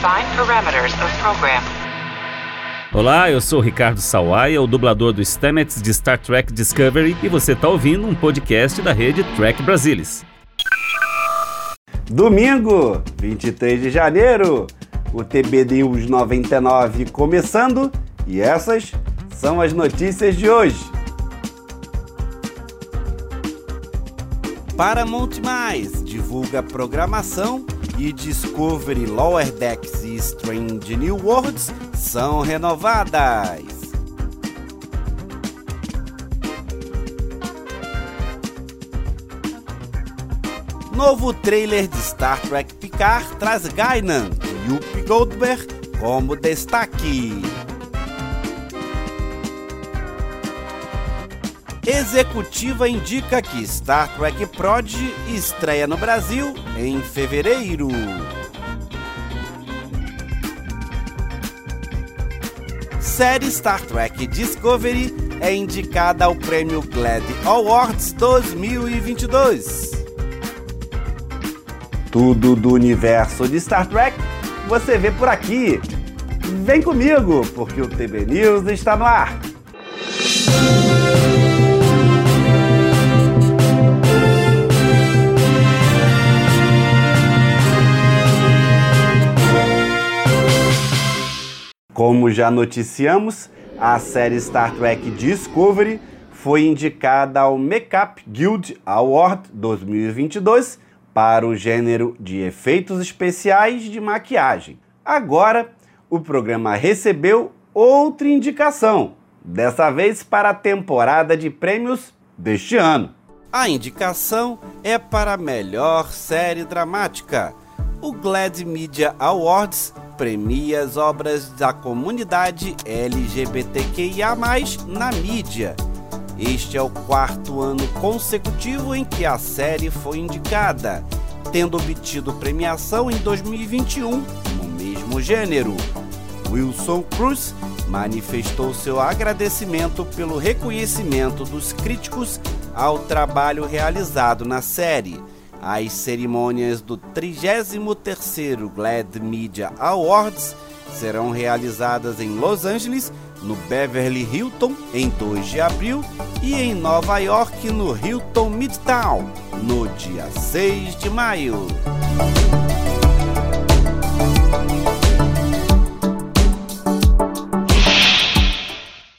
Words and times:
Define 0.00 0.34
parameters 0.34 0.94
of 0.94 1.14
program. 1.18 1.62
Olá, 2.90 3.30
eu 3.30 3.38
sou 3.38 3.60
Ricardo 3.60 4.00
Sawaia, 4.00 4.62
o 4.62 4.66
dublador 4.66 5.12
do 5.12 5.22
Stamets 5.22 5.82
de 5.82 5.92
Star 5.92 6.18
Trek 6.18 6.50
Discovery, 6.54 7.14
e 7.22 7.28
você 7.28 7.52
está 7.52 7.68
ouvindo 7.68 8.06
um 8.06 8.14
podcast 8.14 8.80
da 8.80 8.94
rede 8.94 9.22
Trek 9.36 9.62
Brasilis. 9.62 10.24
Domingo, 12.06 13.02
23 13.20 13.82
de 13.82 13.90
janeiro, 13.90 14.66
o 15.12 15.22
TB 15.22 15.66
News 15.66 16.06
99 16.08 17.10
começando 17.10 17.92
e 18.26 18.40
essas 18.40 18.94
são 19.34 19.60
as 19.60 19.74
notícias 19.74 20.34
de 20.34 20.48
hoje. 20.48 20.80
Paramount 24.78 25.42
Mais 25.44 26.02
divulga 26.02 26.62
programação 26.62 27.66
e 28.00 28.14
Discovery 28.14 29.04
Lower 29.04 29.52
Decks 29.52 30.02
e 30.02 30.16
Strange 30.16 30.96
New 30.96 31.18
Worlds 31.22 31.70
são 31.92 32.40
renovadas. 32.40 33.62
Novo 40.96 41.34
trailer 41.34 41.88
de 41.88 41.98
Star 41.98 42.40
Trek 42.40 42.72
Picard 42.74 43.36
traz 43.36 43.64
Guinan 43.68 44.30
e 44.44 44.70
Whoopi 44.70 45.02
Goldberg 45.02 45.66
como 46.00 46.36
destaque. 46.36 47.59
Executiva 51.92 52.88
indica 52.88 53.42
que 53.42 53.66
Star 53.66 54.16
Trek 54.16 54.46
Prodigy 54.46 55.12
estreia 55.34 55.88
no 55.88 55.96
Brasil 55.96 56.54
em 56.78 57.02
fevereiro. 57.02 57.88
Série 63.00 63.50
Star 63.50 63.80
Trek 63.82 64.24
Discovery 64.28 65.12
é 65.40 65.52
indicada 65.52 66.26
ao 66.26 66.36
prêmio 66.36 66.80
GLAD 66.80 67.24
Awards 67.44 68.12
2022. 68.12 69.90
Tudo 72.12 72.54
do 72.54 72.72
universo 72.72 73.48
de 73.48 73.58
Star 73.58 73.88
Trek 73.88 74.16
você 74.68 74.96
vê 74.96 75.10
por 75.10 75.28
aqui. 75.28 75.80
Vem 76.64 76.80
comigo, 76.80 77.44
porque 77.52 77.80
o 77.80 77.88
TB 77.88 78.26
News 78.26 78.68
está 78.68 78.96
no 78.96 79.04
ar. 79.04 79.40
Como 92.20 92.30
já 92.30 92.50
noticiamos, 92.50 93.48
a 93.78 93.98
série 93.98 94.38
Star 94.38 94.74
Trek 94.74 95.10
Discovery 95.12 95.98
foi 96.30 96.66
indicada 96.66 97.40
ao 97.40 97.56
Makeup 97.56 98.22
Guild 98.28 98.78
Award 98.84 99.48
2022 99.50 100.78
para 101.14 101.46
o 101.46 101.56
gênero 101.56 102.14
de 102.20 102.40
efeitos 102.40 103.00
especiais 103.00 103.84
de 103.84 103.98
maquiagem. 103.98 104.78
Agora, 105.02 105.72
o 106.10 106.20
programa 106.20 106.74
recebeu 106.74 107.52
outra 107.72 108.28
indicação, 108.28 109.14
dessa 109.42 109.90
vez 109.90 110.22
para 110.22 110.50
a 110.50 110.54
temporada 110.54 111.34
de 111.34 111.48
prêmios 111.48 112.12
deste 112.36 112.76
ano. 112.76 113.14
A 113.50 113.66
indicação 113.66 114.58
é 114.84 114.98
para 114.98 115.32
a 115.32 115.38
melhor 115.38 116.10
série 116.10 116.66
dramática. 116.66 117.54
O 118.02 118.12
Glad 118.12 118.60
Media 118.60 119.14
Awards 119.18 119.94
premia 120.20 120.82
as 120.82 120.98
obras 120.98 121.48
da 121.48 121.72
comunidade 121.72 122.76
LGBTQIA+, 122.84 124.36
na 124.86 125.10
mídia. 125.12 125.74
Este 126.38 126.76
é 126.76 126.82
o 126.82 126.90
quarto 126.90 127.62
ano 127.62 127.88
consecutivo 128.02 128.94
em 128.94 129.02
que 129.02 129.24
a 129.24 129.38
série 129.38 129.88
foi 129.88 130.18
indicada, 130.18 131.02
tendo 131.50 131.78
obtido 131.78 132.34
premiação 132.34 133.10
em 133.10 133.16
2021 133.16 134.10
no 134.10 134.64
mesmo 134.78 135.22
gênero. 135.22 135.74
Wilson 136.50 137.02
Cruz 137.16 137.54
manifestou 137.88 138.74
seu 138.74 139.00
agradecimento 139.00 140.04
pelo 140.04 140.36
reconhecimento 140.36 141.44
dos 141.44 141.72
críticos 141.72 142.38
ao 142.74 142.98
trabalho 142.98 143.64
realizado 143.64 144.44
na 144.44 144.60
série 144.60 145.18
as 145.62 145.92
cerimônias 145.92 146.80
do 146.80 146.96
33º 146.96 148.70
Glad 148.72 149.16
Media 149.20 149.72
Awards 149.78 150.56
serão 150.92 151.30
realizadas 151.30 152.20
em 152.20 152.30
Los 152.30 152.64
Angeles, 152.64 153.12
no 153.42 153.54
Beverly 153.68 154.28
Hilton, 154.32 154.74
em 154.92 155.08
2 155.08 155.46
de 155.46 155.60
abril, 155.60 156.04
e 156.42 156.54
em 156.54 156.74
Nova 156.74 157.18
York, 157.18 157.70
no 157.70 157.96
Hilton 157.96 158.50
Midtown, 158.50 159.30
no 159.62 159.88
dia 159.88 160.26
6 160.30 160.96
de 160.96 161.08
maio. 161.08 161.66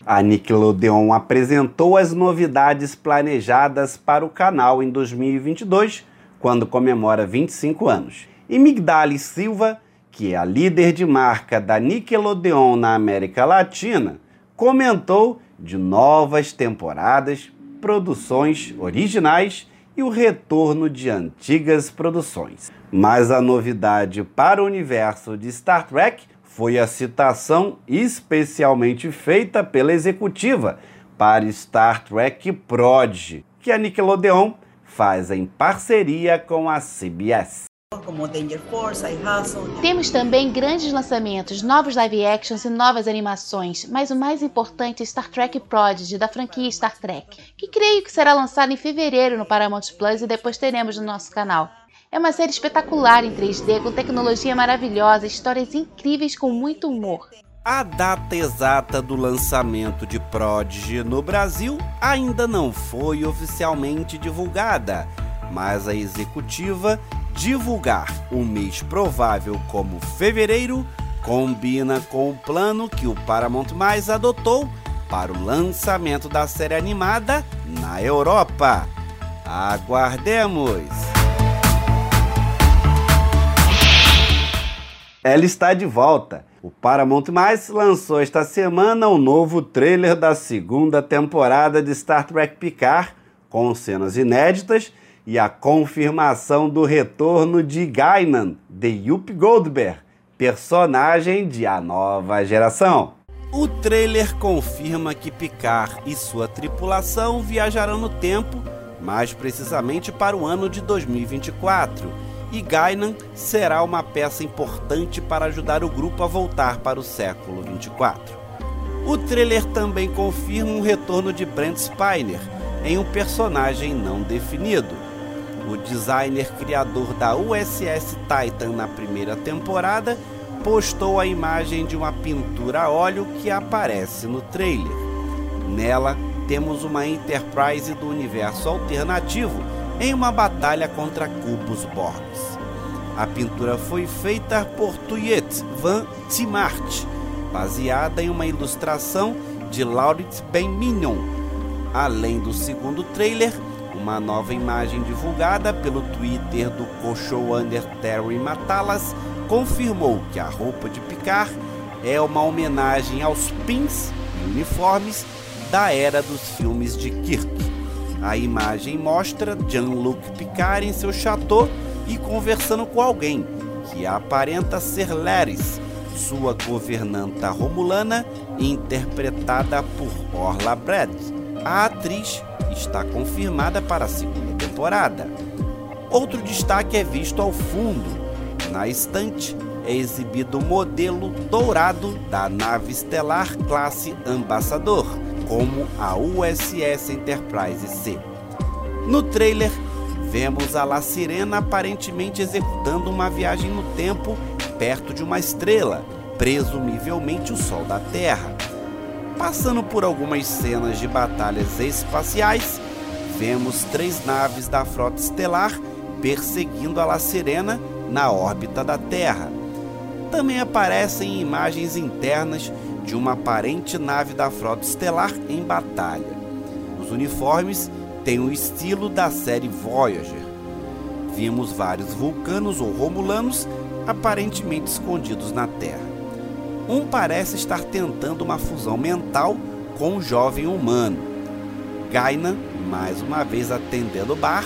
A 0.05 0.21
Nickelodeon 0.21 1.13
apresentou 1.13 1.95
as 1.95 2.11
novidades 2.11 2.93
planejadas 2.95 3.95
para 3.95 4.25
o 4.25 4.29
canal 4.29 4.83
em 4.83 4.89
2022 4.89 6.10
quando 6.41 6.65
comemora 6.65 7.25
25 7.25 7.87
anos. 7.87 8.27
E 8.49 8.57
Migdali 8.57 9.17
Silva, 9.19 9.79
que 10.09 10.33
é 10.33 10.37
a 10.37 10.43
líder 10.43 10.91
de 10.91 11.05
marca 11.05 11.61
da 11.61 11.79
Nickelodeon 11.79 12.75
na 12.75 12.95
América 12.95 13.45
Latina, 13.45 14.19
comentou 14.55 15.39
de 15.57 15.77
novas 15.77 16.51
temporadas, 16.51 17.51
produções 17.79 18.73
originais 18.77 19.69
e 19.95 20.03
o 20.03 20.09
retorno 20.09 20.89
de 20.89 21.09
antigas 21.09 21.89
produções. 21.89 22.71
Mas 22.91 23.31
a 23.31 23.39
novidade 23.39 24.23
para 24.23 24.61
o 24.61 24.65
universo 24.65 25.37
de 25.37 25.51
Star 25.51 25.87
Trek 25.87 26.23
foi 26.43 26.77
a 26.77 26.87
citação 26.87 27.77
especialmente 27.87 29.11
feita 29.11 29.63
pela 29.63 29.93
executiva 29.93 30.79
para 31.17 31.49
Star 31.51 32.03
Trek 32.03 32.51
Prodigy, 32.51 33.45
que 33.59 33.71
a 33.71 33.77
Nickelodeon 33.77 34.53
faz 34.91 35.31
em 35.31 35.45
parceria 35.45 36.37
com 36.37 36.69
a 36.69 36.79
CBS. 36.79 37.65
Temos 39.81 40.09
também 40.09 40.51
grandes 40.51 40.91
lançamentos, 40.91 41.61
novos 41.61 41.95
live 41.95 42.25
actions 42.25 42.65
e 42.65 42.69
novas 42.69 43.07
animações, 43.07 43.85
mas 43.85 44.11
o 44.11 44.15
mais 44.15 44.41
importante 44.41 45.01
é 45.01 45.05
Star 45.05 45.29
Trek 45.29 45.59
Prodigy, 45.61 46.17
da 46.17 46.27
franquia 46.27 46.71
Star 46.71 46.97
Trek, 46.97 47.37
que 47.57 47.67
creio 47.67 48.03
que 48.03 48.11
será 48.11 48.33
lançado 48.33 48.71
em 48.71 48.77
fevereiro 48.77 49.37
no 49.37 49.45
Paramount 49.45 49.93
Plus 49.97 50.21
e 50.21 50.27
depois 50.27 50.57
teremos 50.57 50.97
no 50.97 51.05
nosso 51.05 51.31
canal. 51.31 51.69
É 52.11 52.19
uma 52.19 52.31
série 52.31 52.51
espetacular 52.51 53.23
em 53.23 53.33
3D, 53.33 53.81
com 53.81 53.91
tecnologia 53.91 54.55
maravilhosa, 54.55 55.25
histórias 55.25 55.73
incríveis 55.73 56.37
com 56.37 56.51
muito 56.51 56.89
humor. 56.89 57.29
A 57.63 57.83
data 57.83 58.35
exata 58.35 59.03
do 59.03 59.15
lançamento 59.15 60.07
de 60.07 60.19
Prodigy 60.19 61.03
no 61.03 61.21
Brasil 61.21 61.77
ainda 62.01 62.47
não 62.47 62.73
foi 62.73 63.23
oficialmente 63.23 64.17
divulgada, 64.17 65.07
mas 65.51 65.87
a 65.87 65.93
executiva 65.93 66.99
divulgar 67.35 68.07
o 68.31 68.43
mês 68.43 68.81
provável 68.81 69.61
como 69.67 69.99
fevereiro 69.99 70.83
combina 71.23 71.99
com 71.99 72.31
o 72.31 72.35
plano 72.35 72.89
que 72.89 73.05
o 73.05 73.13
Paramount 73.27 73.73
Mais 73.75 74.09
adotou 74.09 74.67
para 75.07 75.31
o 75.31 75.43
lançamento 75.43 76.27
da 76.27 76.47
série 76.47 76.73
animada 76.73 77.45
na 77.79 78.01
Europa. 78.01 78.87
Aguardemos! 79.45 80.89
Ela 85.23 85.45
está 85.45 85.75
de 85.75 85.85
volta 85.85 86.49
o 86.61 86.69
Paramount 86.69 87.23
Mais 87.31 87.69
lançou 87.69 88.21
esta 88.21 88.43
semana 88.43 89.07
o 89.07 89.15
um 89.15 89.17
novo 89.17 89.63
trailer 89.63 90.15
da 90.15 90.35
segunda 90.35 91.01
temporada 91.01 91.81
de 91.81 91.93
Star 91.95 92.27
Trek 92.27 92.57
Picard, 92.57 93.13
com 93.49 93.73
cenas 93.73 94.15
inéditas 94.15 94.93
e 95.25 95.39
a 95.39 95.49
confirmação 95.49 96.69
do 96.69 96.85
retorno 96.85 97.63
de 97.63 97.85
Guinan, 97.87 98.57
de 98.69 98.89
Yup 98.89 99.33
Goldberg, 99.33 99.99
personagem 100.37 101.47
de 101.47 101.65
A 101.65 101.81
Nova 101.81 102.45
Geração. 102.45 103.13
O 103.51 103.67
trailer 103.67 104.35
confirma 104.35 105.15
que 105.15 105.31
Picard 105.31 105.99
e 106.05 106.15
sua 106.15 106.47
tripulação 106.47 107.41
viajarão 107.41 107.97
no 107.97 108.07
tempo, 108.07 108.61
mais 109.01 109.33
precisamente 109.33 110.11
para 110.11 110.37
o 110.37 110.45
ano 110.45 110.69
de 110.69 110.79
2024 110.79 112.30
e 112.51 112.61
Guinan 112.61 113.15
será 113.33 113.81
uma 113.81 114.03
peça 114.03 114.43
importante 114.43 115.21
para 115.21 115.45
ajudar 115.45 115.83
o 115.83 115.89
grupo 115.89 116.23
a 116.23 116.27
voltar 116.27 116.77
para 116.79 116.99
o 116.99 117.03
século 117.03 117.61
24. 117.61 118.37
O 119.05 119.17
trailer 119.17 119.65
também 119.65 120.09
confirma 120.09 120.71
um 120.71 120.81
retorno 120.81 121.31
de 121.31 121.45
Brent 121.45 121.77
Spiner 121.77 122.39
em 122.83 122.97
um 122.97 123.03
personagem 123.05 123.93
não 123.93 124.21
definido. 124.21 124.93
O 125.69 125.77
designer 125.77 126.51
criador 126.53 127.13
da 127.13 127.35
USS 127.35 128.17
Titan 128.27 128.69
na 128.69 128.87
primeira 128.87 129.35
temporada 129.35 130.17
postou 130.63 131.19
a 131.19 131.25
imagem 131.25 131.85
de 131.85 131.95
uma 131.95 132.11
pintura 132.11 132.83
a 132.83 132.89
óleo 132.89 133.25
que 133.41 133.49
aparece 133.49 134.27
no 134.27 134.41
trailer. 134.41 134.91
Nela, 135.69 136.17
temos 136.47 136.83
uma 136.83 137.07
Enterprise 137.07 137.93
do 137.93 138.09
universo 138.09 138.67
alternativo 138.67 139.63
em 140.01 140.15
uma 140.15 140.31
batalha 140.31 140.87
contra 140.87 141.29
cubos 141.29 141.85
Borgs. 141.93 142.57
A 143.15 143.27
pintura 143.27 143.77
foi 143.77 144.07
feita 144.07 144.65
por 144.65 144.97
Tuyet 144.97 145.63
van 145.79 146.07
Timart, 146.27 147.05
baseada 147.53 148.23
em 148.23 148.29
uma 148.29 148.47
ilustração 148.47 149.35
de 149.69 149.83
Laurits 149.83 150.43
Ben 150.51 150.67
Mignon. 150.67 151.17
Além 151.93 152.39
do 152.39 152.51
segundo 152.51 153.03
trailer, 153.13 153.53
uma 153.93 154.19
nova 154.19 154.55
imagem 154.55 155.03
divulgada 155.03 155.71
pelo 155.71 156.01
Twitter 156.17 156.71
do 156.71 156.85
co-showrunner 157.01 157.83
Terry 158.01 158.39
Matalas 158.39 159.15
confirmou 159.47 160.19
que 160.33 160.39
a 160.39 160.49
roupa 160.49 160.89
de 160.89 160.99
Picard 161.01 161.53
é 162.03 162.19
uma 162.19 162.41
homenagem 162.41 163.21
aos 163.21 163.51
pins 163.67 164.11
e 164.41 164.49
uniformes 164.49 165.27
da 165.69 165.93
era 165.93 166.23
dos 166.23 166.41
filmes 166.57 166.97
de 166.97 167.11
Kirk. 167.11 167.70
A 168.21 168.37
imagem 168.37 168.97
mostra 168.97 169.57
Jean-Luc 169.67 170.19
Picard 170.37 170.85
em 170.85 170.93
seu 170.93 171.11
chateau 171.11 171.67
e 172.07 172.17
conversando 172.17 172.85
com 172.85 173.01
alguém 173.01 173.45
que 173.91 174.05
aparenta 174.05 174.79
ser 174.79 175.11
Laris, 175.11 175.81
sua 176.15 176.55
governanta 176.67 177.49
romulana, 177.49 178.25
interpretada 178.59 179.83
por 179.97 180.11
Orla 180.39 180.75
Brad. 180.75 181.09
A 181.65 181.85
atriz 181.85 182.43
está 182.71 183.03
confirmada 183.03 183.81
para 183.81 184.05
a 184.05 184.09
segunda 184.09 184.53
temporada. 184.57 185.27
Outro 186.09 186.41
destaque 186.41 186.97
é 186.97 187.03
visto 187.03 187.41
ao 187.41 187.51
fundo. 187.51 188.21
Na 188.71 188.87
estante 188.87 189.55
é 189.85 189.95
exibido 189.95 190.59
o 190.59 190.63
modelo 190.63 191.29
dourado 191.49 192.17
da 192.29 192.47
nave 192.47 192.91
estelar 192.91 193.57
classe 193.67 194.15
Ambassador, 194.25 195.00
como 195.51 195.85
a 195.99 196.15
USS 196.15 197.09
Enterprise 197.09 197.85
C. 197.85 198.17
No 199.05 199.21
trailer, 199.21 199.69
vemos 200.31 200.77
a 200.77 200.85
La 200.85 201.01
Sirena 201.01 201.57
aparentemente 201.57 202.41
executando 202.41 203.09
uma 203.09 203.29
viagem 203.29 203.69
no 203.69 203.83
tempo 203.97 204.37
perto 204.79 205.13
de 205.13 205.21
uma 205.21 205.39
estrela, 205.39 206.05
presumivelmente 206.37 207.51
o 207.51 207.57
Sol 207.57 207.83
da 207.83 207.99
Terra. 207.99 208.55
Passando 209.37 209.83
por 209.83 210.05
algumas 210.05 210.47
cenas 210.47 210.97
de 211.01 211.07
batalhas 211.09 211.77
espaciais, 211.81 212.79
vemos 213.37 213.83
três 213.91 214.25
naves 214.25 214.69
da 214.69 214.85
frota 214.85 215.19
estelar 215.19 215.77
perseguindo 216.21 217.01
a 217.01 217.03
La 217.03 217.19
Serena 217.19 217.77
na 218.09 218.31
órbita 218.31 218.85
da 218.85 218.97
Terra. 218.97 219.51
Também 220.31 220.61
aparecem 220.61 221.41
imagens 221.41 221.97
internas 221.97 222.71
de 223.05 223.15
uma 223.15 223.33
aparente 223.33 223.97
nave 223.97 224.33
da 224.33 224.49
frota 224.49 224.83
estelar 224.83 225.31
em 225.49 225.61
batalha. 225.61 226.25
Os 227.01 227.11
uniformes 227.11 227.91
têm 228.23 228.39
o 228.39 228.51
estilo 228.51 229.09
da 229.09 229.29
série 229.29 229.67
Voyager. 229.67 230.41
Vimos 231.35 231.73
vários 231.73 232.13
vulcanos 232.13 232.79
ou 232.79 232.91
romulanos 232.91 233.67
aparentemente 234.07 234.89
escondidos 234.89 235.51
na 235.51 235.67
Terra. 235.67 235.99
Um 236.87 237.05
parece 237.05 237.57
estar 237.57 237.83
tentando 237.83 238.43
uma 238.43 238.57
fusão 238.57 238.97
mental 238.97 239.57
com 239.97 240.15
um 240.15 240.21
jovem 240.21 240.65
humano. 240.65 241.17
Gaina, 242.09 242.55
mais 242.89 243.21
uma 243.21 243.43
vez 243.43 243.69
atendendo 243.69 244.33
o 244.33 244.35
bar, 244.35 244.65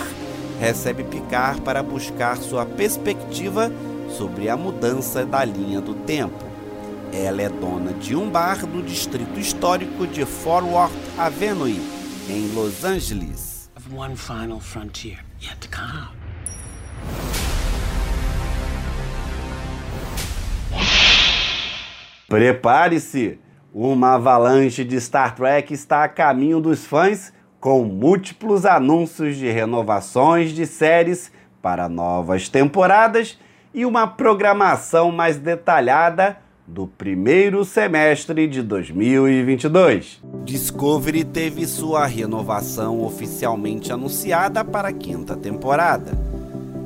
recebe 0.60 1.04
Picard 1.04 1.60
para 1.60 1.82
buscar 1.82 2.36
sua 2.36 2.64
perspectiva 2.64 3.70
sobre 4.08 4.48
a 4.48 4.56
mudança 4.56 5.24
da 5.24 5.44
linha 5.44 5.80
do 5.80 5.94
tempo. 5.94 6.44
Ela 7.12 7.42
é 7.42 7.48
dona 7.48 7.92
de 7.92 8.14
um 8.14 8.28
bar 8.28 8.66
do 8.66 8.82
distrito 8.82 9.38
histórico 9.38 10.06
de 10.06 10.24
Fort 10.24 10.66
Worth 10.66 10.92
Avenue, 11.18 11.80
em 12.28 12.52
Los 12.54 12.84
Angeles. 12.84 13.70
One 13.94 14.16
final 14.16 14.58
frontier 14.58 15.18
yet 15.40 15.56
to 15.60 15.68
come. 15.70 16.08
Prepare-se! 22.28 23.38
Uma 23.72 24.14
avalanche 24.14 24.82
de 24.84 25.00
Star 25.00 25.34
Trek 25.34 25.72
está 25.72 26.02
a 26.02 26.08
caminho 26.08 26.60
dos 26.60 26.84
fãs 26.84 27.32
com 27.60 27.84
múltiplos 27.84 28.64
anúncios 28.64 29.36
de 29.36 29.50
renovações 29.50 30.52
de 30.52 30.66
séries 30.66 31.30
para 31.60 31.88
novas 31.88 32.48
temporadas 32.48 33.38
e 33.76 33.84
uma 33.84 34.06
programação 34.06 35.12
mais 35.12 35.36
detalhada 35.36 36.38
do 36.66 36.86
primeiro 36.86 37.62
semestre 37.62 38.48
de 38.48 38.62
2022. 38.62 40.22
Discovery 40.44 41.22
teve 41.24 41.66
sua 41.66 42.06
renovação 42.06 43.04
oficialmente 43.04 43.92
anunciada 43.92 44.64
para 44.64 44.88
a 44.88 44.92
quinta 44.94 45.36
temporada. 45.36 46.18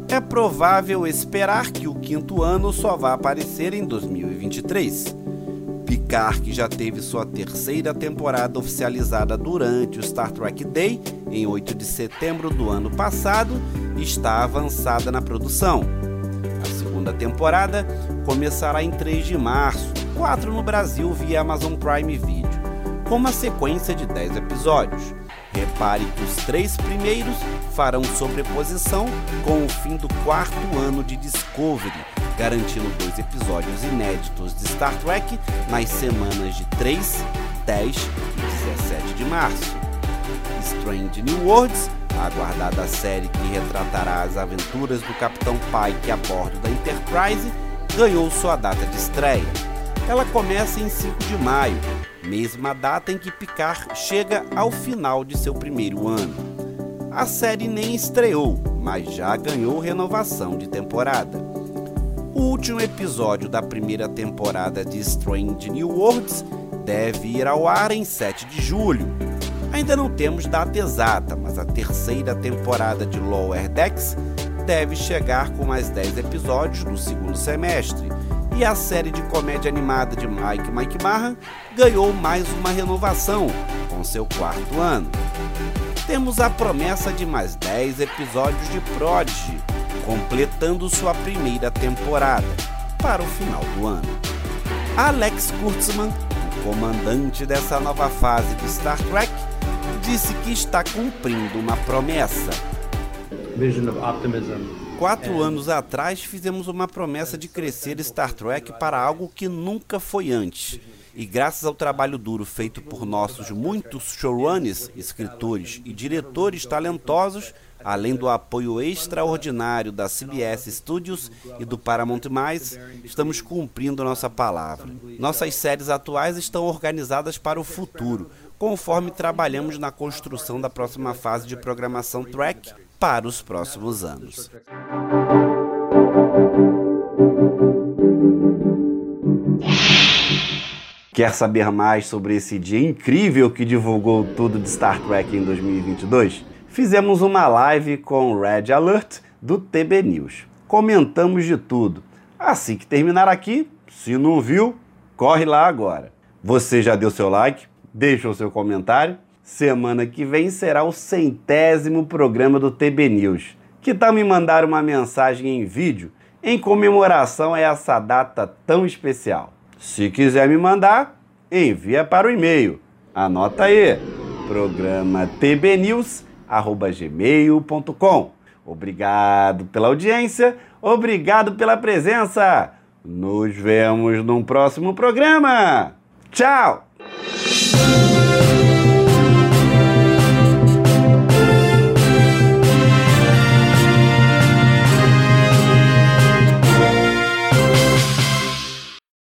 É 0.08 0.20
provável 0.20 1.06
esperar 1.06 1.70
que 1.70 1.86
o 1.86 1.94
quinto 1.94 2.42
ano 2.42 2.72
só 2.72 2.96
vá 2.96 3.12
aparecer 3.12 3.72
em 3.72 3.84
2023. 3.84 5.16
Picard, 5.86 6.40
que 6.40 6.52
já 6.52 6.68
teve 6.68 7.00
sua 7.00 7.24
terceira 7.24 7.94
temporada 7.94 8.58
oficializada 8.58 9.38
durante 9.38 10.00
o 10.00 10.02
Star 10.02 10.32
Trek 10.32 10.64
Day, 10.64 11.00
em 11.30 11.46
8 11.46 11.72
de 11.72 11.84
setembro 11.84 12.50
do 12.50 12.68
ano 12.68 12.90
passado, 12.90 13.54
está 13.96 14.42
avançada 14.42 15.12
na 15.12 15.22
produção. 15.22 16.09
Segunda 17.10 17.12
temporada 17.12 17.86
começará 18.24 18.82
em 18.82 18.90
3 18.90 19.26
de 19.26 19.36
março, 19.36 19.92
4 20.14 20.52
no 20.52 20.62
Brasil 20.62 21.12
via 21.12 21.40
Amazon 21.40 21.74
Prime 21.74 22.16
Video, 22.16 22.48
com 23.08 23.16
uma 23.16 23.32
sequência 23.32 23.94
de 23.94 24.06
10 24.06 24.36
episódios. 24.36 25.14
Repare 25.52 26.04
que 26.04 26.22
os 26.22 26.36
três 26.44 26.76
primeiros 26.76 27.34
farão 27.74 28.04
sobreposição 28.04 29.06
com 29.44 29.64
o 29.64 29.68
fim 29.68 29.96
do 29.96 30.06
quarto 30.24 30.54
ano 30.78 31.02
de 31.02 31.16
Discovery, 31.16 31.92
garantindo 32.38 32.88
dois 32.98 33.18
episódios 33.18 33.82
inéditos 33.82 34.54
de 34.54 34.68
Star 34.68 34.94
Trek 34.98 35.38
nas 35.68 35.88
semanas 35.88 36.54
de 36.54 36.64
3, 36.78 37.24
10 37.66 37.96
e 37.96 38.80
17 38.86 39.14
de 39.14 39.24
março. 39.24 39.76
Strange 40.62 41.22
New 41.22 41.44
Worlds, 41.44 41.90
a 42.20 42.26
aguardada 42.26 42.86
série 42.86 43.28
que 43.28 43.46
retratará 43.48 44.22
as 44.22 44.36
aventuras 44.36 45.00
do 45.00 45.14
Capitão 45.14 45.56
Pike 45.56 46.10
a 46.10 46.16
bordo 46.18 46.58
da 46.60 46.68
Enterprise, 46.68 47.50
ganhou 47.96 48.30
sua 48.30 48.56
data 48.56 48.84
de 48.84 48.96
estreia. 48.96 49.44
Ela 50.06 50.24
começa 50.26 50.80
em 50.80 50.88
5 50.88 51.18
de 51.18 51.36
maio, 51.38 51.78
mesma 52.22 52.74
data 52.74 53.10
em 53.10 53.16
que 53.16 53.30
Picard 53.30 53.96
chega 53.96 54.44
ao 54.54 54.70
final 54.70 55.24
de 55.24 55.38
seu 55.38 55.54
primeiro 55.54 56.08
ano. 56.08 56.34
A 57.10 57.24
série 57.24 57.66
nem 57.66 57.94
estreou, 57.94 58.60
mas 58.78 59.14
já 59.14 59.34
ganhou 59.36 59.78
renovação 59.78 60.58
de 60.58 60.68
temporada. 60.68 61.38
O 62.34 62.42
último 62.42 62.80
episódio 62.80 63.48
da 63.48 63.62
primeira 63.62 64.08
temporada 64.08 64.84
de 64.84 64.98
Strange 64.98 65.70
New 65.70 65.88
Worlds 65.88 66.44
deve 66.84 67.28
ir 67.28 67.46
ao 67.46 67.66
ar 67.66 67.90
em 67.90 68.04
7 68.04 68.46
de 68.46 68.60
julho. 68.60 69.06
Ainda 69.80 69.96
não 69.96 70.10
temos 70.10 70.44
data 70.44 70.78
exata, 70.78 71.34
mas 71.34 71.58
a 71.58 71.64
terceira 71.64 72.34
temporada 72.34 73.06
de 73.06 73.18
Lower 73.18 73.66
Decks 73.66 74.14
deve 74.66 74.94
chegar 74.94 75.48
com 75.52 75.64
mais 75.64 75.88
10 75.88 76.18
episódios 76.18 76.84
no 76.84 76.98
segundo 76.98 77.34
semestre. 77.34 78.06
E 78.58 78.62
a 78.62 78.74
série 78.74 79.10
de 79.10 79.22
comédia 79.22 79.70
animada 79.70 80.14
de 80.14 80.28
Mike 80.28 80.70
Mike 80.70 81.02
Marra 81.02 81.34
ganhou 81.74 82.12
mais 82.12 82.46
uma 82.58 82.68
renovação 82.68 83.46
com 83.88 84.04
seu 84.04 84.26
quarto 84.26 84.78
ano. 84.78 85.08
Temos 86.06 86.40
a 86.40 86.50
promessa 86.50 87.10
de 87.10 87.24
mais 87.24 87.56
10 87.56 88.00
episódios 88.00 88.68
de 88.68 88.80
Prodigy, 88.98 89.58
completando 90.04 90.90
sua 90.90 91.14
primeira 91.14 91.70
temporada, 91.70 92.46
para 92.98 93.22
o 93.22 93.26
final 93.26 93.62
do 93.78 93.86
ano. 93.86 94.20
Alex 94.94 95.50
Kurtzman, 95.62 96.10
o 96.10 96.62
comandante 96.64 97.46
dessa 97.46 97.80
nova 97.80 98.10
fase 98.10 98.54
de 98.56 98.68
Star 98.70 98.98
Trek, 99.04 99.29
disse 100.10 100.34
que 100.42 100.50
está 100.50 100.82
cumprindo 100.82 101.56
uma 101.56 101.76
promessa. 101.76 102.50
Quatro 104.98 105.40
anos 105.40 105.68
atrás 105.68 106.20
fizemos 106.20 106.66
uma 106.66 106.88
promessa 106.88 107.38
de 107.38 107.46
crescer 107.46 108.02
Star 108.02 108.32
Trek 108.32 108.72
para 108.80 109.00
algo 109.00 109.30
que 109.32 109.46
nunca 109.46 110.00
foi 110.00 110.32
antes. 110.32 110.80
E 111.14 111.24
graças 111.24 111.62
ao 111.62 111.74
trabalho 111.76 112.18
duro 112.18 112.44
feito 112.44 112.82
por 112.82 113.06
nossos 113.06 113.52
muitos 113.52 114.12
showrunners, 114.18 114.90
escritores 114.96 115.80
e 115.84 115.92
diretores 115.92 116.66
talentosos, 116.66 117.54
Além 117.82 118.14
do 118.14 118.28
apoio 118.28 118.80
extraordinário 118.80 119.90
da 119.90 120.06
CBS 120.06 120.70
Studios 120.70 121.30
e 121.58 121.64
do 121.64 121.78
Paramount+, 121.78 122.20
estamos 123.02 123.40
cumprindo 123.40 124.04
nossa 124.04 124.28
palavra. 124.28 124.86
Nossas 125.18 125.54
séries 125.54 125.88
atuais 125.88 126.36
estão 126.36 126.64
organizadas 126.64 127.38
para 127.38 127.58
o 127.58 127.64
futuro, 127.64 128.30
conforme 128.60 129.10
trabalhamos 129.10 129.78
na 129.78 129.90
construção 129.90 130.60
da 130.60 130.68
próxima 130.68 131.14
fase 131.14 131.46
de 131.46 131.56
programação 131.56 132.22
Track 132.22 132.74
para 132.98 133.26
os 133.26 133.40
próximos 133.40 134.04
anos. 134.04 134.50
Quer 141.14 141.32
saber 141.32 141.70
mais 141.70 142.04
sobre 142.04 142.36
esse 142.36 142.58
dia 142.58 142.86
incrível 142.86 143.50
que 143.50 143.64
divulgou 143.64 144.26
tudo 144.36 144.58
de 144.58 144.68
Star 144.68 145.00
Trek 145.06 145.34
em 145.34 145.42
2022? 145.42 146.44
Fizemos 146.68 147.22
uma 147.22 147.48
live 147.48 147.96
com 147.96 148.34
o 148.34 148.40
Red 148.42 148.70
Alert 148.70 149.20
do 149.40 149.56
TB 149.56 150.02
News. 150.02 150.46
Comentamos 150.68 151.46
de 151.46 151.56
tudo. 151.56 152.02
Assim 152.38 152.76
que 152.76 152.86
terminar 152.86 153.26
aqui, 153.26 153.70
se 153.88 154.18
não 154.18 154.38
viu, 154.38 154.76
corre 155.16 155.46
lá 155.46 155.66
agora. 155.66 156.12
Você 156.44 156.82
já 156.82 156.94
deu 156.94 157.10
seu 157.10 157.30
like? 157.30 157.69
Deixa 157.92 158.28
o 158.28 158.34
seu 158.34 158.48
comentário? 158.50 159.18
Semana 159.42 160.06
que 160.06 160.24
vem 160.24 160.48
será 160.50 160.84
o 160.84 160.92
centésimo 160.92 162.06
programa 162.06 162.60
do 162.60 162.70
TB 162.70 163.08
News. 163.08 163.56
Que 163.80 163.94
tal 163.94 164.12
me 164.12 164.22
mandar 164.22 164.64
uma 164.64 164.80
mensagem 164.82 165.60
em 165.60 165.64
vídeo 165.64 166.12
em 166.42 166.58
comemoração 166.58 167.54
a 167.54 167.60
essa 167.60 167.98
data 167.98 168.46
tão 168.66 168.84
especial? 168.86 169.52
Se 169.78 170.10
quiser 170.10 170.48
me 170.48 170.56
mandar, 170.56 171.20
envia 171.50 172.04
para 172.04 172.28
o 172.28 172.30
e-mail. 172.30 172.80
Anota 173.14 173.64
aí: 173.64 173.98
programa 174.46 175.28
tbnews@gmail.com. 175.40 178.30
Obrigado 178.64 179.64
pela 179.64 179.88
audiência, 179.88 180.56
obrigado 180.80 181.52
pela 181.52 181.76
presença. 181.76 182.72
Nos 183.04 183.56
vemos 183.56 184.24
num 184.24 184.44
próximo 184.44 184.94
programa. 184.94 185.96
Tchau. 186.30 186.89
Thank 187.82 188.24
you. 188.24 188.29